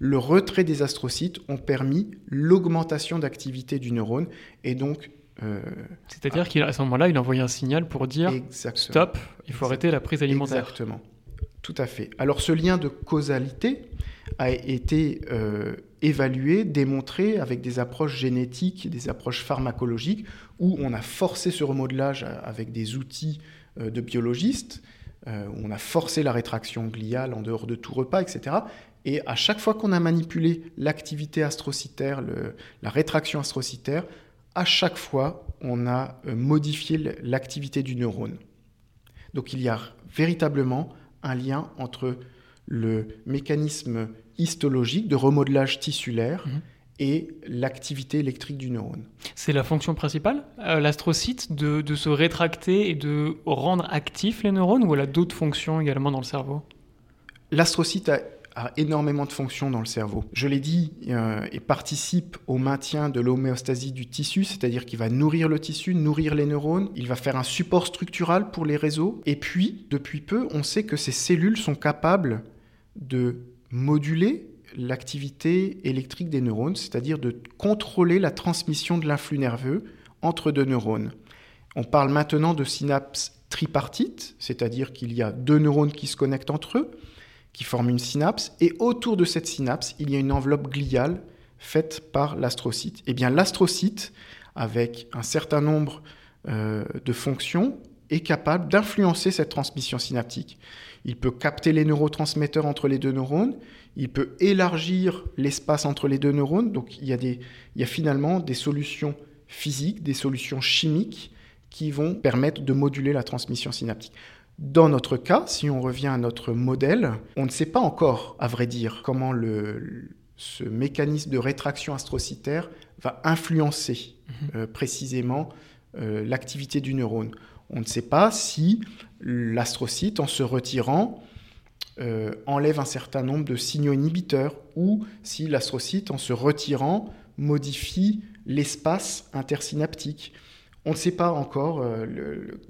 le 0.00 0.16
retrait 0.16 0.64
des 0.64 0.82
astrocytes 0.82 1.38
ont 1.48 1.58
permis 1.58 2.10
l'augmentation 2.26 3.18
d'activité 3.18 3.78
du 3.78 3.92
neurone 3.92 4.26
et 4.64 4.74
donc 4.74 5.10
euh, 5.42 5.60
C'est-à-dire 6.08 6.48
qu'à 6.48 6.72
ce 6.72 6.82
moment-là, 6.82 7.08
il 7.08 7.16
a 7.16 7.20
envoyé 7.20 7.40
un 7.40 7.48
signal 7.48 7.86
pour 7.86 8.06
dire 8.08 8.32
stop, 8.50 9.18
il 9.46 9.52
faut 9.54 9.66
arrêter 9.66 9.90
la 9.90 10.00
prise 10.00 10.22
alimentaire. 10.22 10.58
Exactement, 10.58 11.00
tout 11.62 11.74
à 11.76 11.86
fait. 11.86 12.10
Alors 12.18 12.40
ce 12.40 12.52
lien 12.52 12.78
de 12.78 12.88
causalité 12.88 13.90
a 14.38 14.50
été 14.50 15.20
euh, 15.30 15.76
évalué, 16.00 16.64
démontré 16.64 17.38
avec 17.38 17.60
des 17.60 17.78
approches 17.78 18.16
génétiques, 18.16 18.88
des 18.88 19.10
approches 19.10 19.42
pharmacologiques, 19.42 20.24
où 20.58 20.78
on 20.80 20.94
a 20.94 21.02
forcé 21.02 21.50
ce 21.50 21.62
remodelage 21.62 22.24
avec 22.42 22.72
des 22.72 22.96
outils 22.96 23.38
euh, 23.78 23.90
de 23.90 24.00
biologistes, 24.00 24.82
où 25.26 25.66
on 25.66 25.70
a 25.70 25.76
forcé 25.76 26.22
la 26.22 26.32
rétraction 26.32 26.86
gliale 26.86 27.34
en 27.34 27.42
dehors 27.42 27.66
de 27.66 27.74
tout 27.74 27.92
repas, 27.92 28.22
etc. 28.22 28.56
Et 29.04 29.20
à 29.26 29.34
chaque 29.34 29.60
fois 29.60 29.74
qu'on 29.74 29.92
a 29.92 30.00
manipulé 30.00 30.62
l'activité 30.76 31.42
astrocytaire, 31.42 32.22
la 32.82 32.90
rétraction 32.90 33.40
astrocytaire, 33.40 34.04
à 34.54 34.64
chaque 34.64 34.98
fois, 34.98 35.46
on 35.60 35.86
a 35.86 36.20
euh, 36.26 36.34
modifié 36.34 36.98
l'activité 37.22 37.82
du 37.82 37.96
neurone. 37.96 38.36
Donc 39.34 39.52
il 39.52 39.62
y 39.62 39.68
a 39.68 39.78
véritablement 40.12 40.90
un 41.22 41.34
lien 41.34 41.70
entre 41.78 42.16
le 42.66 43.08
mécanisme 43.26 44.08
histologique 44.38 45.08
de 45.08 45.16
remodelage 45.16 45.80
tissulaire 45.80 46.46
mhm. 46.46 46.60
et 46.98 47.28
l'activité 47.46 48.18
électrique 48.18 48.56
du 48.56 48.70
neurone. 48.70 49.04
C'est 49.34 49.52
la 49.52 49.62
fonction 49.62 49.94
principale, 49.94 50.44
euh, 50.60 50.80
l'astrocyte, 50.80 51.52
de, 51.52 51.80
de, 51.80 51.94
se 51.94 52.08
rétracter 52.08 52.90
et 52.90 52.94
de 52.94 53.36
rendre 53.46 53.86
actifs 53.90 54.42
les 54.42 54.52
neurones, 54.52 54.84
ou 54.84 54.94
elle 54.94 55.00
a 55.00 55.06
d'autres 55.06 55.36
fonctions 55.36 55.80
également 55.80 56.10
dans 56.10 56.20
le 56.20 56.24
cerveau? 56.24 56.62
L'astrocyte 57.50 58.08
a 58.08 58.20
a 58.56 58.72
énormément 58.76 59.26
de 59.26 59.32
fonctions 59.32 59.70
dans 59.70 59.80
le 59.80 59.86
cerveau. 59.86 60.24
Je 60.32 60.48
l'ai 60.48 60.60
dit, 60.60 60.92
euh, 61.08 61.46
et 61.52 61.60
participe 61.60 62.36
au 62.46 62.58
maintien 62.58 63.08
de 63.08 63.20
l'homéostasie 63.20 63.92
du 63.92 64.06
tissu, 64.06 64.44
c'est-à-dire 64.44 64.84
qu'il 64.84 64.98
va 64.98 65.08
nourrir 65.08 65.48
le 65.48 65.58
tissu, 65.58 65.94
nourrir 65.94 66.34
les 66.34 66.46
neurones, 66.46 66.90
il 66.96 67.06
va 67.06 67.16
faire 67.16 67.36
un 67.36 67.42
support 67.42 67.86
structural 67.86 68.50
pour 68.50 68.66
les 68.66 68.76
réseaux, 68.76 69.20
et 69.26 69.36
puis, 69.36 69.86
depuis 69.90 70.20
peu, 70.20 70.48
on 70.52 70.62
sait 70.62 70.84
que 70.84 70.96
ces 70.96 71.12
cellules 71.12 71.56
sont 71.56 71.74
capables 71.74 72.42
de 72.96 73.36
moduler 73.70 74.48
l'activité 74.76 75.78
électrique 75.88 76.30
des 76.30 76.40
neurones, 76.40 76.76
c'est-à-dire 76.76 77.18
de 77.18 77.40
contrôler 77.58 78.18
la 78.18 78.30
transmission 78.30 78.98
de 78.98 79.06
l'influx 79.06 79.38
nerveux 79.38 79.84
entre 80.22 80.52
deux 80.52 80.64
neurones. 80.64 81.12
On 81.76 81.84
parle 81.84 82.10
maintenant 82.10 82.54
de 82.54 82.64
synapses 82.64 83.40
tripartites, 83.48 84.34
c'est-à-dire 84.38 84.92
qu'il 84.92 85.12
y 85.12 85.22
a 85.22 85.32
deux 85.32 85.58
neurones 85.58 85.92
qui 85.92 86.06
se 86.06 86.16
connectent 86.16 86.50
entre 86.50 86.78
eux, 86.78 86.90
qui 87.52 87.64
forme 87.64 87.88
une 87.88 87.98
synapse, 87.98 88.52
et 88.60 88.72
autour 88.78 89.16
de 89.16 89.24
cette 89.24 89.46
synapse, 89.46 89.94
il 89.98 90.10
y 90.10 90.16
a 90.16 90.18
une 90.18 90.32
enveloppe 90.32 90.70
gliale 90.70 91.20
faite 91.58 92.10
par 92.12 92.36
l'astrocyte. 92.36 93.00
Et 93.00 93.10
eh 93.10 93.14
bien 93.14 93.30
l'astrocyte, 93.30 94.12
avec 94.54 95.08
un 95.12 95.22
certain 95.22 95.60
nombre 95.60 96.02
euh, 96.48 96.84
de 97.04 97.12
fonctions, 97.12 97.78
est 98.08 98.20
capable 98.20 98.70
d'influencer 98.70 99.30
cette 99.30 99.50
transmission 99.50 99.98
synaptique. 99.98 100.58
Il 101.04 101.16
peut 101.16 101.30
capter 101.30 101.72
les 101.72 101.84
neurotransmetteurs 101.84 102.66
entre 102.66 102.88
les 102.88 102.98
deux 102.98 103.12
neurones, 103.12 103.56
il 103.96 104.08
peut 104.08 104.36
élargir 104.40 105.24
l'espace 105.36 105.84
entre 105.84 106.08
les 106.08 106.18
deux 106.18 106.32
neurones, 106.32 106.72
donc 106.72 106.98
il 106.98 107.08
y, 107.08 107.12
a 107.12 107.16
des, 107.16 107.40
il 107.74 107.80
y 107.80 107.84
a 107.84 107.86
finalement 107.86 108.40
des 108.40 108.54
solutions 108.54 109.14
physiques, 109.48 110.02
des 110.02 110.14
solutions 110.14 110.60
chimiques 110.60 111.32
qui 111.70 111.90
vont 111.90 112.14
permettre 112.14 112.62
de 112.62 112.72
moduler 112.72 113.12
la 113.12 113.22
transmission 113.22 113.72
synaptique. 113.72 114.12
Dans 114.60 114.90
notre 114.90 115.16
cas, 115.16 115.44
si 115.46 115.70
on 115.70 115.80
revient 115.80 116.08
à 116.08 116.18
notre 116.18 116.52
modèle, 116.52 117.12
on 117.36 117.46
ne 117.46 117.50
sait 117.50 117.64
pas 117.64 117.80
encore, 117.80 118.36
à 118.38 118.46
vrai 118.46 118.66
dire, 118.66 119.00
comment 119.02 119.32
ce 120.36 120.64
mécanisme 120.64 121.30
de 121.30 121.38
rétraction 121.38 121.94
astrocytaire 121.94 122.68
va 123.02 123.22
influencer 123.24 124.16
mhm. 124.28 124.50
euh, 124.54 124.66
précisément 124.66 125.48
euh, 125.96 126.22
l'activité 126.26 126.82
du 126.82 126.92
neurone. 126.92 127.30
On 127.70 127.80
ne 127.80 127.86
sait 127.86 128.02
pas 128.02 128.30
si 128.30 128.82
l'astrocyte, 129.22 130.20
en 130.20 130.26
se 130.26 130.42
retirant, 130.42 131.22
euh, 131.98 132.32
enlève 132.46 132.80
un 132.80 132.84
certain 132.84 133.22
nombre 133.22 133.46
de 133.46 133.56
signaux 133.56 133.94
inhibiteurs 133.94 134.54
ou 134.76 135.06
si 135.22 135.48
l'astrocyte, 135.48 136.10
en 136.10 136.18
se 136.18 136.34
retirant, 136.34 137.14
modifie 137.38 138.22
l'espace 138.44 139.30
intersynaptique. 139.32 140.34
On 140.86 140.92
ne 140.92 140.96
sait 140.96 141.12
pas 141.12 141.30
encore 141.30 141.82
euh, 141.82 142.06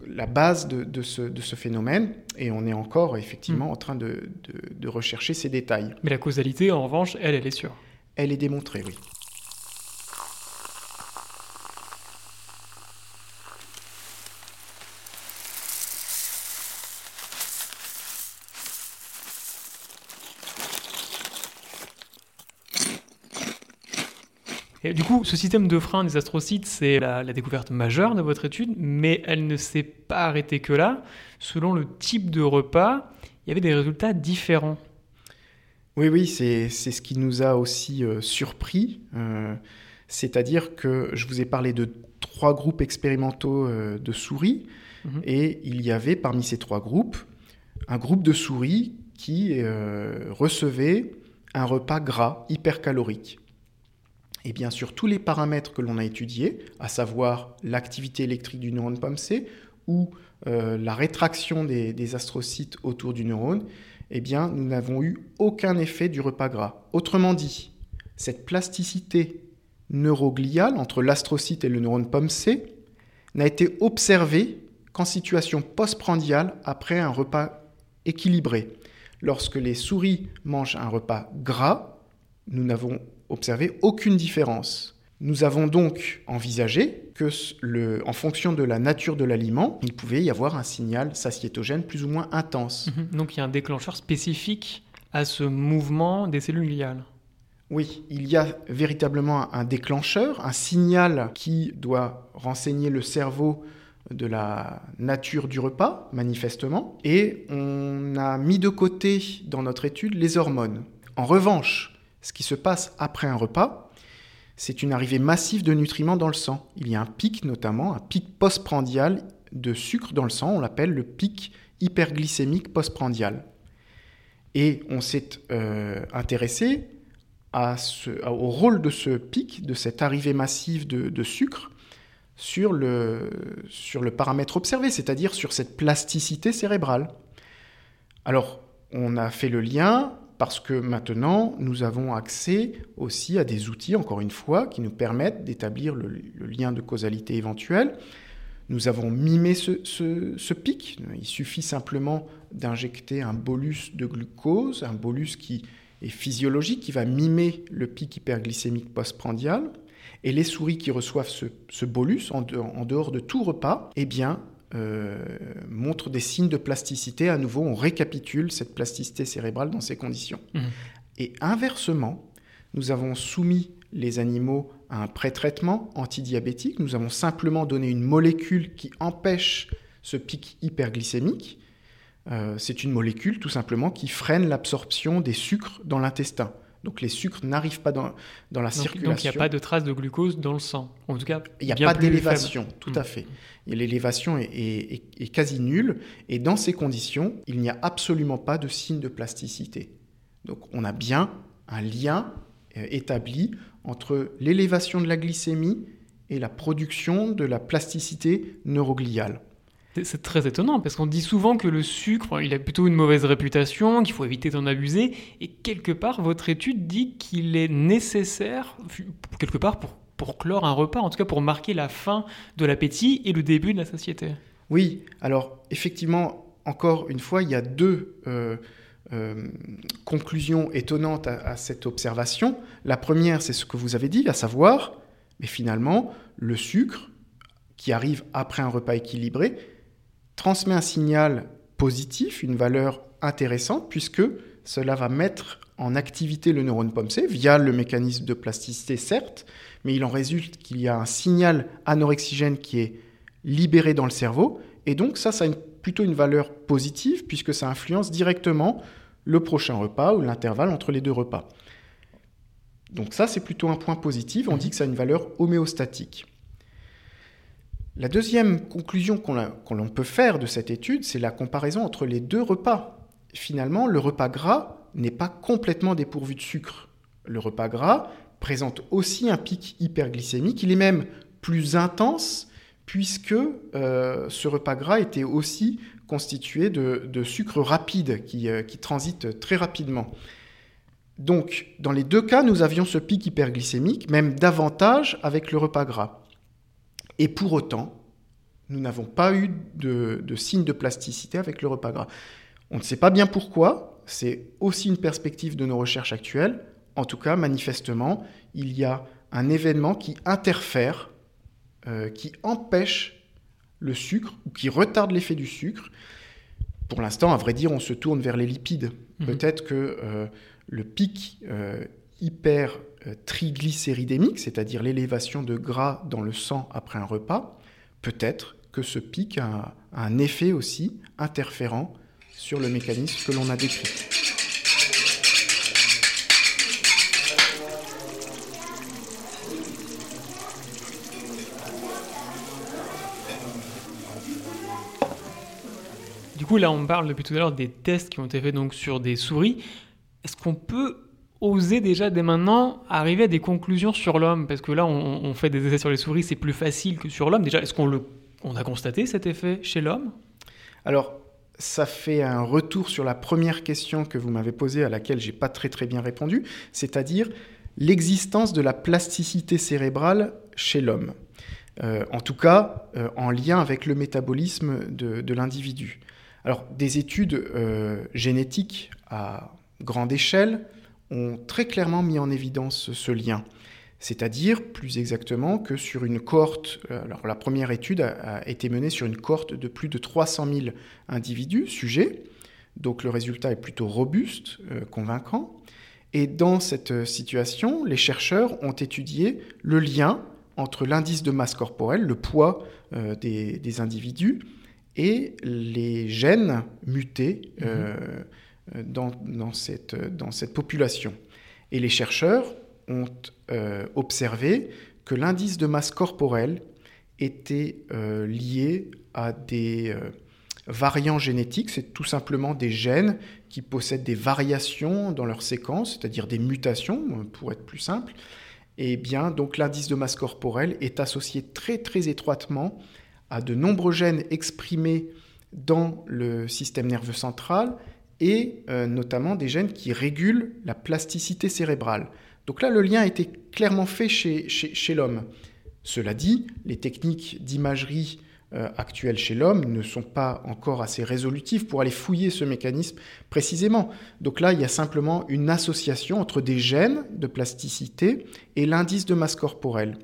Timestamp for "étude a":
387.71-388.49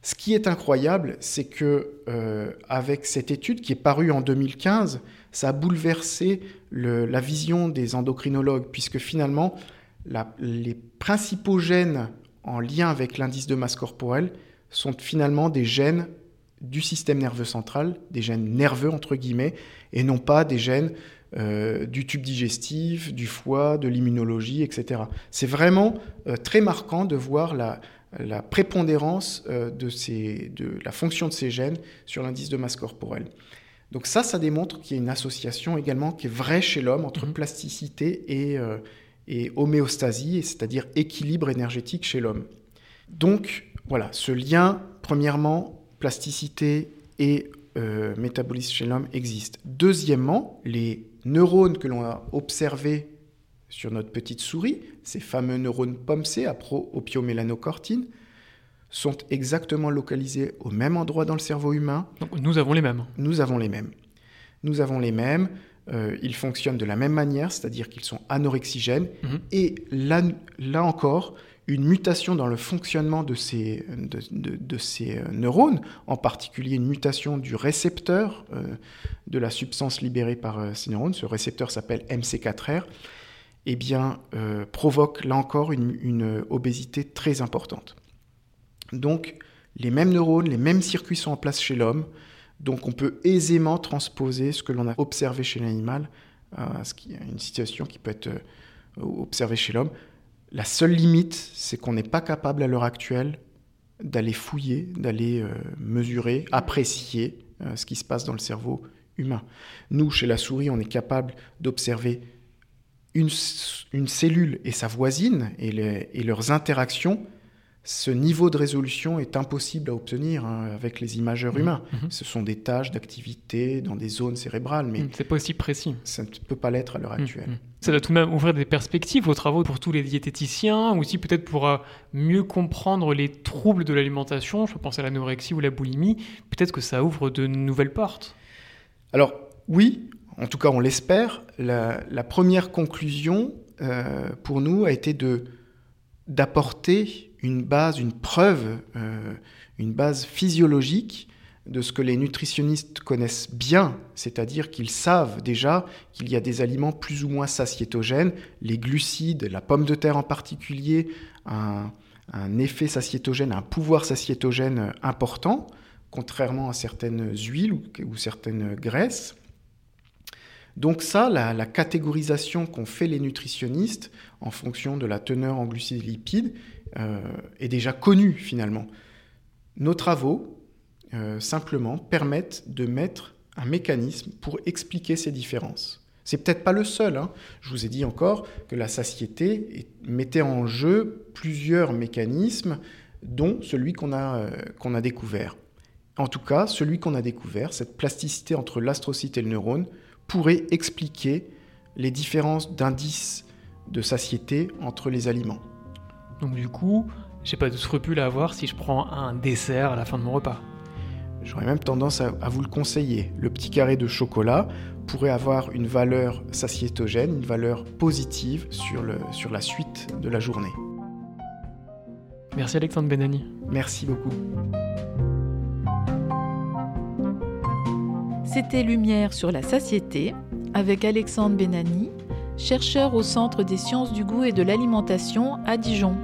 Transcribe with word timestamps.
Ce 0.00 0.14
qui 0.14 0.32
est 0.32 0.46
incroyable, 0.46 1.18
c'est 1.20 1.44
que 1.44 2.00
euh, 2.08 2.52
avec 2.68 3.04
cette 3.04 3.30
étude 3.30 3.60
qui 3.60 3.72
est 3.72 3.76
parue 3.76 4.10
en 4.10 4.22
2015, 4.22 5.00
ça 5.32 5.50
a 5.50 5.52
bouleversé 5.52 6.40
la 6.70 7.20
vision 7.20 7.68
des 7.68 7.94
endocrinologues, 7.94 8.66
puisque 8.70 8.98
finalement, 8.98 9.54
les 10.38 10.74
principaux 10.98 11.58
gènes 11.58 12.08
en 12.42 12.60
lien 12.60 12.88
avec 12.88 13.18
l'indice 13.18 13.46
de 13.46 13.54
masse 13.54 13.76
corporelle 13.76 14.32
sont 14.70 14.92
finalement 14.98 15.48
des 15.48 15.64
gènes 15.64 16.06
du 16.60 16.80
système 16.80 17.18
nerveux 17.18 17.44
central, 17.44 17.96
des 18.10 18.22
gènes 18.22 18.54
nerveux 18.54 18.90
entre 18.90 19.16
guillemets, 19.16 19.54
et 19.92 20.02
non 20.02 20.18
pas 20.18 20.44
des 20.44 20.58
gènes 20.58 20.92
euh, 21.36 21.86
du 21.86 22.06
tube 22.06 22.22
digestif, 22.22 23.12
du 23.12 23.26
foie, 23.26 23.78
de 23.78 23.88
l'immunologie, 23.88 24.62
etc. 24.62 25.02
C'est 25.30 25.46
vraiment 25.46 25.94
euh, 26.26 26.36
très 26.36 26.60
marquant 26.60 27.04
de 27.04 27.16
voir 27.16 27.54
la, 27.54 27.80
prépondérance 28.42 29.44
euh, 29.48 29.70
de, 29.70 29.88
de, 30.54 30.78
la 30.84 30.92
fonction 30.92 31.28
de 31.28 31.32
ces 31.32 31.50
gènes 31.50 31.76
sur 32.06 32.22
l'indice 32.22 32.48
de 32.48 32.56
masse 32.56 32.76
corporelle. 32.76 33.26
Donc 33.92 34.06
ça, 34.06 34.22
ça 34.22 34.38
démontre 34.38 34.80
qu'il 34.80 34.96
y 34.96 35.00
a 35.00 35.02
une 35.02 35.08
association 35.08 35.78
également 35.78 36.12
qui 36.12 36.26
est 36.26 36.30
vraie 36.30 36.62
chez 36.62 36.82
l'homme 36.82 37.04
entre 37.04 37.26
mhm. 37.26 37.32
plasticité 37.32 38.24
et, 38.28 38.58
et 39.28 39.52
homéostasie, 39.56 40.42
c'est-à-dire 40.42 40.86
équilibre 40.96 41.50
énergétique 41.50 42.04
chez 42.04 42.20
l'homme. 42.20 42.46
Donc 43.08 43.64
voilà, 43.88 44.08
ce 44.12 44.32
lien, 44.32 44.82
premièrement, 45.02 45.84
plasticité 45.98 46.88
et 47.18 47.50
euh, 47.76 48.14
métabolisme 48.16 48.72
chez 48.72 48.86
l'homme 48.86 49.06
existe. 49.12 49.58
Deuxièmement, 49.64 50.60
les 50.64 51.06
neurones 51.24 51.78
que 51.78 51.88
l'on 51.88 52.02
a 52.02 52.26
observés 52.32 53.08
sur 53.68 53.90
notre 53.90 54.10
petite 54.10 54.40
souris, 54.40 54.80
ces 55.02 55.20
fameux 55.20 55.56
neurones 55.58 55.96
POMC, 55.96 56.46
apro-opiomélanocortine, 56.46 58.06
sont 58.90 59.16
exactement 59.30 59.90
localisés 59.90 60.54
au 60.60 60.70
même 60.70 60.96
endroit 60.96 61.24
dans 61.24 61.34
le 61.34 61.40
cerveau 61.40 61.72
humain. 61.72 62.06
Donc 62.20 62.38
nous 62.40 62.58
avons 62.58 62.72
les 62.72 62.82
mêmes. 62.82 63.04
Nous 63.18 63.40
avons 63.40 63.58
les 63.58 63.68
mêmes. 63.68 63.90
Nous 64.62 64.80
avons 64.80 64.98
les 64.98 65.12
mêmes. 65.12 65.48
Euh, 65.88 66.16
ils 66.22 66.34
fonctionnent 66.34 66.78
de 66.78 66.84
la 66.84 66.96
même 66.96 67.12
manière, 67.12 67.52
c'est-à-dire 67.52 67.88
qu'ils 67.88 68.04
sont 68.04 68.20
anorexigènes. 68.28 69.08
Mhm. 69.22 69.40
Et 69.52 69.74
là, 69.90 70.22
là 70.58 70.82
encore, 70.82 71.34
une 71.68 71.84
mutation 71.84 72.36
dans 72.36 72.46
le 72.46 72.56
fonctionnement 72.56 73.22
de 73.22 73.34
ces, 73.34 73.84
de, 73.88 74.78
ces 74.78 75.18
euh, 75.18 75.24
neurones, 75.32 75.80
en 76.06 76.16
particulier 76.16 76.76
une 76.76 76.86
mutation 76.86 77.38
du 77.38 77.56
récepteur 77.56 78.44
euh, 78.52 78.62
de 79.26 79.38
la 79.38 79.50
substance 79.50 80.00
libérée 80.00 80.36
par 80.36 80.58
euh, 80.58 80.74
ces 80.74 80.90
neurones, 80.90 81.14
ce 81.14 81.26
récepteur 81.26 81.70
s'appelle 81.70 82.04
MC4R, 82.08 82.82
eh 83.68 83.74
bien, 83.74 84.20
provoque 84.70 85.24
là 85.24 85.34
encore 85.34 85.72
une, 85.72 85.98
une, 86.00 86.44
obésité 86.50 87.02
très 87.02 87.42
importante. 87.42 87.96
Donc, 88.92 89.36
les 89.76 89.90
mêmes 89.90 90.10
neurones, 90.10 90.48
les 90.48 90.56
mêmes 90.56 90.82
circuits 90.82 91.16
sont 91.16 91.32
en 91.32 91.36
place 91.36 91.60
chez 91.60 91.74
l'homme, 91.74 92.06
donc 92.60 92.86
on 92.86 92.92
peut 92.92 93.20
aisément 93.24 93.78
transposer 93.78 94.52
ce 94.52 94.62
que 94.62 94.72
l'on 94.72 94.88
a 94.88 94.94
observé 94.96 95.42
chez 95.42 95.60
l'animal 95.60 96.08
à 96.56 96.82
une 97.28 97.38
situation 97.38 97.84
qui 97.84 97.98
peut 97.98 98.10
être 98.10 98.30
observée 98.96 99.56
chez 99.56 99.72
l'homme. 99.72 99.90
La 100.52 100.64
seule 100.64 100.92
limite, 100.92 101.34
c'est 101.34 101.76
qu'on 101.76 101.92
n'est 101.92 102.02
pas 102.02 102.20
capable 102.20 102.62
à 102.62 102.66
l'heure 102.66 102.84
actuelle 102.84 103.38
d'aller 104.02 104.32
fouiller, 104.32 104.88
d'aller 104.96 105.40
euh, 105.40 105.48
mesurer, 105.78 106.44
apprécier 106.52 107.38
euh, 107.62 107.76
ce 107.76 107.86
qui 107.86 107.96
se 107.96 108.04
passe 108.04 108.24
dans 108.24 108.32
le 108.32 108.38
cerveau 108.38 108.82
humain. 109.16 109.42
Nous, 109.90 110.10
chez 110.10 110.26
la 110.26 110.36
souris, 110.36 110.70
on 110.70 110.78
est 110.78 110.84
capable 110.84 111.34
d'observer 111.60 112.20
une, 113.14 113.28
cellule 113.30 114.60
et 114.64 114.72
sa 114.72 114.88
voisine 114.88 115.52
et 115.58 116.22
leurs 116.22 116.50
interactions 116.50 117.26
ce 117.86 118.10
niveau 118.10 118.50
de 118.50 118.58
résolution 118.58 119.20
est 119.20 119.36
impossible 119.36 119.90
à 119.90 119.94
obtenir 119.94 120.44
hein, 120.44 120.68
avec 120.74 120.98
les 121.00 121.18
imageurs 121.18 121.54
mmh. 121.54 121.58
humains. 121.58 121.82
Mmh. 121.92 121.96
Ce 122.10 122.24
sont 122.24 122.42
des 122.42 122.56
tâches 122.56 122.90
d'activité 122.90 123.80
dans 123.80 123.94
des 123.94 124.08
zones 124.08 124.34
cérébrales, 124.34 124.86
mais 124.86 125.04
mmh, 125.04 125.10
c'est 125.12 125.22
pas 125.22 125.36
aussi 125.36 125.54
précis. 125.54 125.94
Ça 126.02 126.24
ne 126.24 126.28
peut 126.28 126.56
pas 126.56 126.72
l'être 126.72 126.96
à 126.96 126.98
l'heure 126.98 127.12
actuelle. 127.12 127.60
Ça 127.80 127.92
doit 127.92 128.00
tout 128.00 128.08
de 128.08 128.18
même 128.18 128.34
ouvrir 128.34 128.54
des 128.54 128.64
perspectives 128.64 129.28
aux 129.28 129.34
travaux 129.34 129.62
pour 129.62 129.78
tous 129.78 129.92
les 129.92 130.02
diététiciens, 130.02 130.98
aussi 130.98 131.18
peut-être 131.18 131.44
pour 131.44 131.68
euh, 131.68 131.76
mieux 132.12 132.42
comprendre 132.42 133.14
les 133.14 133.30
troubles 133.30 133.84
de 133.84 133.94
l'alimentation. 133.94 134.66
Je 134.66 134.76
pense 134.78 134.98
à 134.98 135.02
l'anorexie 135.02 135.54
ou 135.54 135.60
la 135.60 135.70
boulimie. 135.70 136.16
Peut-être 136.50 136.72
que 136.72 136.80
ça 136.80 137.04
ouvre 137.04 137.30
de 137.30 137.46
nouvelles 137.46 137.92
portes. 137.92 138.34
Alors 139.12 139.32
oui, 139.68 140.10
en 140.38 140.48
tout 140.48 140.58
cas 140.58 140.70
on 140.70 140.80
l'espère. 140.80 141.44
La, 141.56 142.24
première 142.28 142.72
conclusion 142.72 143.54
euh, 143.80 144.30
pour 144.42 144.60
nous 144.60 144.84
a 144.86 144.90
été 144.90 145.14
de 145.14 145.44
d'apporter 146.26 147.26
une 147.46 147.62
base, 147.62 147.98
une 147.98 148.12
preuve, 148.12 148.78
euh, 148.96 149.34
une 149.78 149.92
base 149.92 150.24
physiologique 150.24 151.28
de 151.66 151.80
ce 151.80 151.92
que 151.92 152.02
les 152.02 152.16
nutritionnistes 152.16 153.00
connaissent 153.00 153.52
bien, 153.52 153.98
c'est-à-dire 154.14 154.70
qu'ils 154.70 154.90
savent 154.90 155.42
déjà 155.42 155.86
qu'il 156.12 156.28
y 156.28 156.36
a 156.36 156.40
des 156.40 156.60
aliments 156.60 156.92
plus 156.92 157.24
ou 157.24 157.28
moins 157.28 157.46
satiétogènes, 157.46 158.32
les 158.62 158.78
glucides, 158.78 159.48
la 159.50 159.60
pomme 159.60 159.84
de 159.84 159.94
terre 159.94 160.16
en 160.16 160.22
particulier, 160.22 161.08
un, 161.44 161.90
effet 162.58 162.86
satiétogène, 162.86 163.52
un 163.52 163.62
pouvoir 163.62 164.04
satiétogène 164.04 164.92
important, 165.02 165.66
contrairement 166.10 166.68
à 166.68 166.72
certaines 166.72 167.36
huiles 167.36 167.72
ou, 167.72 168.16
certaines 168.16 168.74
graisses. 168.74 169.34
Donc 170.76 171.02
ça, 171.02 171.30
la, 171.30 171.52
la 171.52 171.66
catégorisation 171.66 172.66
qu'ont 172.66 172.84
fait 172.86 173.06
les 173.06 173.18
nutritionnistes 173.18 174.12
en 174.40 174.50
fonction 174.50 174.96
de 174.96 175.06
la 175.06 175.18
teneur 175.18 175.58
en 175.58 175.64
glucides 175.64 176.02
et 176.02 176.06
lipides, 176.06 176.52
est 176.94 177.68
déjà 177.68 177.92
connu 177.92 178.32
finalement. 178.32 178.86
Nos 179.78 179.94
travaux, 179.94 180.58
euh, 181.12 181.38
simplement, 181.38 181.98
permettent 181.98 182.64
de 182.66 182.86
mettre 182.86 183.34
un 183.56 183.66
mécanisme 183.66 184.32
pour 184.40 184.58
expliquer 184.66 185.16
ces 185.16 185.32
différences. 185.32 186.02
C'est 186.24 186.38
peut-être 186.38 186.64
pas 186.64 186.72
le 186.72 186.82
seul. 186.82 187.16
Hein. 187.16 187.30
Je 187.60 187.70
vous 187.70 187.84
ai 187.84 187.88
dit 187.88 188.04
encore 188.04 188.46
que 188.68 188.74
la 188.74 188.88
satiété 188.88 189.86
mettait 190.02 190.42
en 190.42 190.66
jeu 190.66 191.26
plusieurs 191.34 191.92
mécanismes, 191.92 192.78
dont 193.22 193.60
celui 193.62 193.92
qu'on 193.92 194.12
a, 194.12 194.38
euh, 194.38 194.50
qu'on 194.78 194.94
a 194.94 195.00
découvert. 195.00 195.56
En 196.16 196.26
tout 196.26 196.40
cas, 196.40 196.66
celui 196.66 196.98
qu'on 196.98 197.14
a 197.14 197.22
découvert, 197.22 197.72
cette 197.72 197.96
plasticité 197.96 198.54
entre 198.54 198.80
l'astrocyte 198.80 199.36
et 199.36 199.42
le 199.42 199.50
neurone, 199.50 199.86
pourrait 200.26 200.64
expliquer 200.70 201.46
les 201.96 202.10
différences 202.10 202.74
d'indices 202.74 203.44
de 203.90 204.02
satiété 204.02 204.68
entre 204.80 205.10
les 205.10 205.28
aliments. 205.28 205.60
Donc 206.40 206.54
du 206.54 206.68
coup, 206.68 207.06
j'ai 207.44 207.56
pas 207.56 207.70
de 207.70 207.76
scrupule 207.76 208.20
à 208.20 208.26
avoir 208.26 208.54
si 208.54 208.66
je 208.66 208.74
prends 208.74 209.10
un 209.10 209.34
dessert 209.34 209.92
à 209.92 209.96
la 209.96 210.04
fin 210.04 210.18
de 210.18 210.22
mon 210.22 210.32
repas. 210.32 210.60
J'aurais 211.42 211.64
même 211.64 211.78
tendance 211.78 212.20
à, 212.20 212.48
vous 212.48 212.60
le 212.60 212.68
conseiller. 212.68 213.32
Le 213.38 213.50
petit 213.50 213.70
carré 213.70 213.96
de 213.96 214.08
chocolat 214.08 214.66
pourrait 215.06 215.30
avoir 215.30 215.70
une 215.70 215.86
valeur 215.86 216.42
satiétogène, 216.50 217.36
une 217.36 217.44
valeur 217.44 217.84
positive 217.84 218.66
sur, 218.70 219.02
le, 219.02 219.18
sur 219.30 219.52
la 219.52 219.60
suite 219.60 220.08
de 220.20 220.28
la 220.28 220.40
journée. 220.40 220.72
Merci 222.56 222.78
Alexandre 222.78 223.08
Benani. 223.08 223.44
Merci 223.68 224.06
beaucoup. 224.06 224.32
C'était 228.44 228.82
Lumière 228.82 229.32
sur 229.32 229.52
la 229.52 229.62
satiété 229.62 230.34
avec 230.74 231.04
Alexandre 231.04 231.56
Benani 231.56 232.10
chercheur 232.56 233.14
au 233.14 233.22
Centre 233.22 233.62
des 233.62 233.76
sciences 233.76 234.12
du 234.12 234.24
goût 234.24 234.44
et 234.44 234.52
de 234.52 234.62
l'alimentation 234.62 235.58
à 235.66 235.76
Dijon. 235.76 236.16